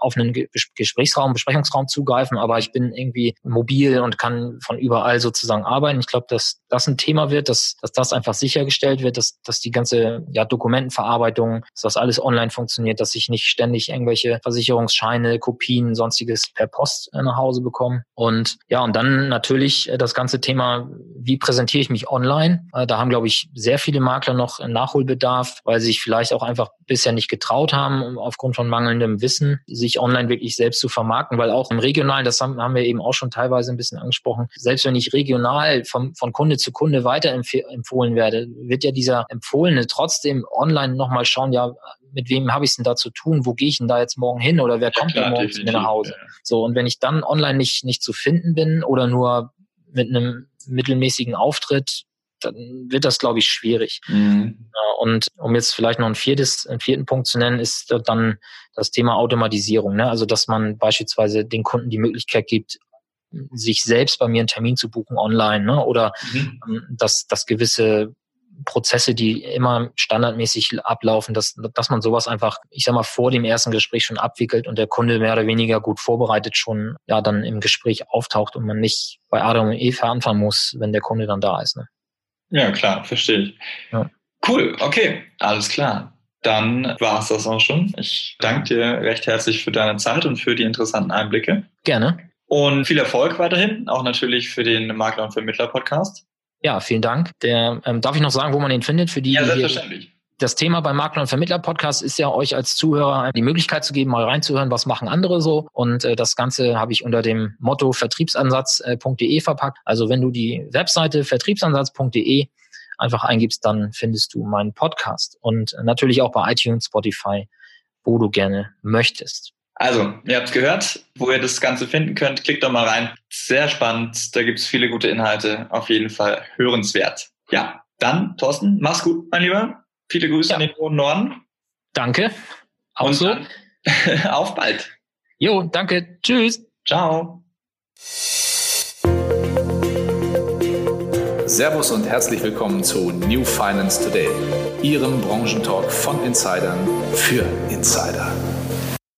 auf 0.00 0.16
einen 0.16 0.34
Gesprächsraum, 0.74 1.32
Besprechungsraum 1.32 1.88
zugreifen, 1.88 2.36
aber 2.36 2.58
ich 2.58 2.72
bin 2.72 2.92
irgendwie 2.92 3.34
mobil 3.42 4.00
und 4.00 4.18
kann 4.18 4.58
von 4.62 4.78
überall 4.78 5.20
sozusagen 5.20 5.64
arbeiten. 5.64 6.00
Ich 6.00 6.06
glaube, 6.06 6.26
dass 6.28 6.60
das 6.68 6.86
ein 6.86 6.98
Thema 6.98 7.30
wird, 7.30 7.48
dass, 7.48 7.76
dass 7.80 7.92
das 7.92 8.12
einfach 8.12 8.34
sichergestellt 8.34 9.02
wird, 9.02 9.16
dass, 9.16 9.40
dass 9.42 9.60
die 9.60 9.70
ganze 9.70 10.26
ja, 10.32 10.44
Dokumentenverarbeitung, 10.44 11.64
dass 11.74 11.82
das 11.82 11.96
alles 11.96 12.22
online 12.22 12.50
funktioniert, 12.50 13.00
dass 13.00 13.14
ich 13.14 13.28
nicht 13.28 13.46
ständig 13.46 13.88
irgendwelche 13.88 14.40
Versicherungsscheine, 14.42 15.38
Kopien 15.38 15.77
Kopien, 15.78 15.94
sonstiges 15.94 16.52
per 16.54 16.66
Post 16.66 17.10
äh, 17.14 17.22
nach 17.22 17.36
Hause 17.36 17.62
bekommen. 17.62 18.02
Und 18.14 18.58
ja, 18.68 18.82
und 18.82 18.94
dann 18.94 19.28
natürlich 19.28 19.88
äh, 19.88 19.98
das 19.98 20.14
ganze 20.14 20.40
Thema, 20.40 20.88
wie 21.16 21.36
präsentiere 21.36 21.80
ich 21.80 21.90
mich 21.90 22.08
online? 22.08 22.66
Äh, 22.72 22.86
da 22.86 22.98
haben, 22.98 23.10
glaube 23.10 23.26
ich, 23.26 23.48
sehr 23.54 23.78
viele 23.78 24.00
Makler 24.00 24.34
noch 24.34 24.66
Nachholbedarf, 24.66 25.60
weil 25.64 25.80
sie 25.80 25.88
sich 25.88 26.00
vielleicht 26.00 26.32
auch 26.32 26.42
einfach 26.42 26.70
bisher 26.86 27.12
nicht 27.12 27.28
getraut 27.28 27.72
haben, 27.72 28.18
aufgrund 28.18 28.56
von 28.56 28.68
mangelndem 28.68 29.20
Wissen, 29.20 29.60
sich 29.66 30.00
online 30.00 30.28
wirklich 30.28 30.56
selbst 30.56 30.80
zu 30.80 30.88
vermarkten, 30.88 31.38
weil 31.38 31.50
auch 31.50 31.70
im 31.70 31.78
Regionalen, 31.78 32.24
das 32.24 32.40
haben, 32.40 32.60
haben 32.60 32.74
wir 32.74 32.82
eben 32.82 33.00
auch 33.00 33.12
schon 33.12 33.30
teilweise 33.30 33.72
ein 33.72 33.76
bisschen 33.76 33.98
angesprochen, 33.98 34.48
selbst 34.54 34.84
wenn 34.84 34.96
ich 34.96 35.12
regional 35.12 35.84
vom, 35.84 36.14
von 36.14 36.32
Kunde 36.32 36.56
zu 36.56 36.72
Kunde 36.72 37.04
weiterempfohlen 37.04 38.14
werde, 38.14 38.48
wird 38.62 38.84
ja 38.84 38.90
dieser 38.90 39.26
Empfohlene 39.28 39.86
trotzdem 39.86 40.44
online 40.50 40.94
nochmal 40.94 41.24
schauen, 41.24 41.52
ja, 41.52 41.74
mit 42.12 42.28
wem 42.30 42.52
habe 42.52 42.64
ich 42.64 42.72
es 42.72 42.76
denn 42.76 42.84
da 42.84 42.96
zu 42.96 43.10
tun? 43.10 43.46
Wo 43.46 43.54
gehe 43.54 43.68
ich 43.68 43.78
denn 43.78 43.88
da 43.88 44.00
jetzt 44.00 44.18
morgen 44.18 44.40
hin? 44.40 44.60
Oder 44.60 44.80
wer 44.80 44.90
ja, 44.94 45.00
kommt 45.00 45.12
klar, 45.12 45.30
morgen 45.30 45.50
zu 45.50 45.62
mir 45.62 45.72
nach 45.72 45.86
Hause? 45.86 46.14
Ja. 46.18 46.26
So, 46.42 46.64
und 46.64 46.74
wenn 46.74 46.86
ich 46.86 46.98
dann 46.98 47.22
online 47.22 47.58
nicht, 47.58 47.84
nicht 47.84 48.02
zu 48.02 48.12
finden 48.12 48.54
bin 48.54 48.82
oder 48.82 49.06
nur 49.06 49.52
mit 49.92 50.08
einem 50.08 50.48
mittelmäßigen 50.66 51.34
Auftritt, 51.34 52.04
dann 52.40 52.54
wird 52.88 53.04
das, 53.04 53.18
glaube 53.18 53.38
ich, 53.38 53.46
schwierig. 53.46 54.00
Mhm. 54.06 54.70
Und 55.00 55.28
um 55.36 55.54
jetzt 55.54 55.74
vielleicht 55.74 55.98
noch 55.98 56.06
ein 56.06 56.14
viertes, 56.14 56.66
einen 56.66 56.80
vierten 56.80 57.06
Punkt 57.06 57.26
zu 57.26 57.38
nennen, 57.38 57.58
ist 57.58 57.92
dann 58.06 58.38
das 58.74 58.90
Thema 58.90 59.16
Automatisierung. 59.16 59.96
Ne? 59.96 60.08
Also, 60.08 60.24
dass 60.24 60.46
man 60.46 60.78
beispielsweise 60.78 61.44
den 61.44 61.62
Kunden 61.62 61.90
die 61.90 61.98
Möglichkeit 61.98 62.46
gibt, 62.46 62.78
sich 63.52 63.82
selbst 63.82 64.18
bei 64.18 64.28
mir 64.28 64.40
einen 64.40 64.48
Termin 64.48 64.76
zu 64.76 64.88
buchen 64.90 65.18
online, 65.18 65.64
ne? 65.64 65.84
oder 65.84 66.12
mhm. 66.32 66.60
Ähm, 66.66 66.86
dass, 66.90 67.26
dass 67.26 67.46
gewisse 67.46 68.14
Prozesse, 68.64 69.14
die 69.14 69.42
immer 69.42 69.90
standardmäßig 69.94 70.80
ablaufen, 70.84 71.34
dass, 71.34 71.54
dass 71.74 71.90
man 71.90 72.02
sowas 72.02 72.28
einfach, 72.28 72.58
ich 72.70 72.84
sag 72.84 72.94
mal, 72.94 73.02
vor 73.02 73.30
dem 73.30 73.44
ersten 73.44 73.70
Gespräch 73.70 74.04
schon 74.04 74.18
abwickelt 74.18 74.66
und 74.66 74.78
der 74.78 74.86
Kunde 74.86 75.18
mehr 75.18 75.32
oder 75.32 75.46
weniger 75.46 75.80
gut 75.80 76.00
vorbereitet 76.00 76.56
schon 76.56 76.96
ja 77.06 77.20
dann 77.20 77.44
im 77.44 77.60
Gespräch 77.60 78.08
auftaucht 78.08 78.56
und 78.56 78.64
man 78.64 78.80
nicht 78.80 79.18
bei 79.28 79.42
Adam 79.42 79.68
und 79.68 79.74
Eva 79.74 80.10
anfangen 80.10 80.40
muss, 80.40 80.76
wenn 80.78 80.92
der 80.92 81.00
Kunde 81.00 81.26
dann 81.26 81.40
da 81.40 81.60
ist. 81.60 81.76
Ne? 81.76 81.86
Ja, 82.50 82.70
klar, 82.70 83.04
verstehe 83.04 83.38
ich. 83.38 83.58
Ja. 83.92 84.10
Cool, 84.46 84.76
okay, 84.80 85.24
alles 85.38 85.68
klar. 85.68 86.14
Dann 86.42 86.96
war 87.00 87.18
es 87.18 87.28
das 87.28 87.46
auch 87.46 87.60
schon. 87.60 87.92
Ich 87.96 88.36
danke 88.40 88.74
dir 88.74 89.00
recht 89.00 89.26
herzlich 89.26 89.64
für 89.64 89.72
deine 89.72 89.96
Zeit 89.96 90.24
und 90.24 90.36
für 90.36 90.54
die 90.54 90.62
interessanten 90.62 91.10
Einblicke. 91.10 91.64
Gerne. 91.84 92.30
Und 92.46 92.86
viel 92.86 92.98
Erfolg 92.98 93.38
weiterhin, 93.38 93.88
auch 93.88 94.02
natürlich 94.02 94.48
für 94.48 94.62
den 94.62 94.96
Makler 94.96 95.24
und 95.24 95.32
Vermittler 95.32 95.66
Podcast. 95.66 96.27
Ja, 96.60 96.80
vielen 96.80 97.02
Dank. 97.02 97.30
Der, 97.42 97.80
ähm, 97.84 98.00
darf 98.00 98.16
ich 98.16 98.22
noch 98.22 98.30
sagen, 98.30 98.52
wo 98.52 98.58
man 98.58 98.70
ihn 98.70 98.82
findet 98.82 99.10
für 99.10 99.22
die? 99.22 99.32
Ja, 99.32 99.44
selbstverständlich. 99.44 100.12
das 100.38 100.54
Thema 100.54 100.80
beim 100.80 100.96
Makler 100.96 101.22
und 101.22 101.28
Vermittler 101.28 101.58
Podcast 101.58 102.02
ist 102.02 102.18
ja 102.18 102.30
euch 102.30 102.54
als 102.54 102.76
Zuhörer 102.76 103.32
die 103.32 103.42
Möglichkeit 103.42 103.84
zu 103.84 103.92
geben, 103.92 104.10
mal 104.10 104.24
reinzuhören, 104.24 104.70
was 104.70 104.86
machen 104.86 105.08
andere 105.08 105.40
so. 105.40 105.68
Und 105.72 106.04
äh, 106.04 106.16
das 106.16 106.36
Ganze 106.36 106.78
habe 106.78 106.92
ich 106.92 107.04
unter 107.04 107.22
dem 107.22 107.54
Motto 107.58 107.92
vertriebsansatz.de 107.92 109.40
verpackt. 109.40 109.78
Also 109.84 110.08
wenn 110.08 110.20
du 110.20 110.30
die 110.30 110.66
Webseite 110.72 111.24
vertriebsansatz.de 111.24 112.48
einfach 112.98 113.24
eingibst, 113.24 113.64
dann 113.64 113.92
findest 113.92 114.34
du 114.34 114.44
meinen 114.44 114.72
Podcast 114.74 115.38
und 115.40 115.76
natürlich 115.82 116.20
auch 116.22 116.32
bei 116.32 116.50
iTunes, 116.50 116.86
Spotify, 116.86 117.48
wo 118.04 118.18
du 118.18 118.30
gerne 118.30 118.74
möchtest. 118.82 119.52
Also, 119.80 120.12
ihr 120.24 120.36
habt 120.36 120.50
gehört, 120.52 121.04
wo 121.14 121.30
ihr 121.30 121.40
das 121.40 121.60
Ganze 121.60 121.86
finden 121.86 122.16
könnt. 122.16 122.42
Klickt 122.42 122.64
doch 122.64 122.72
mal 122.72 122.86
rein. 122.86 123.10
Sehr 123.30 123.68
spannend. 123.68 124.34
Da 124.34 124.42
gibt 124.42 124.58
es 124.58 124.66
viele 124.66 124.90
gute 124.90 125.06
Inhalte. 125.08 125.68
Auf 125.70 125.88
jeden 125.88 126.10
Fall 126.10 126.42
hörenswert. 126.56 127.28
Ja, 127.50 127.84
dann, 127.98 128.36
Thorsten, 128.36 128.78
mach's 128.80 129.04
gut, 129.04 129.30
mein 129.30 129.42
Lieber. 129.42 129.84
Viele 130.08 130.28
Grüße 130.28 130.50
ja. 130.50 130.56
an 130.56 130.62
den 130.62 130.76
hohen 130.76 130.96
Norden. 130.96 131.42
Danke. 131.92 132.32
Auch 132.94 133.06
Und 133.06 133.14
so. 133.14 133.36
auf 134.30 134.56
bald. 134.56 134.90
Jo, 135.38 135.62
danke. 135.62 136.18
Tschüss. 136.22 136.60
Ciao. 136.86 137.44
Servus 141.46 141.92
und 141.92 142.04
herzlich 142.04 142.42
willkommen 142.42 142.82
zu 142.82 143.12
New 143.12 143.44
Finance 143.44 144.04
Today, 144.04 144.28
Ihrem 144.82 145.20
Branchentalk 145.20 145.90
von 145.90 146.22
Insidern 146.24 146.78
für 147.14 147.44
Insider. 147.70 148.32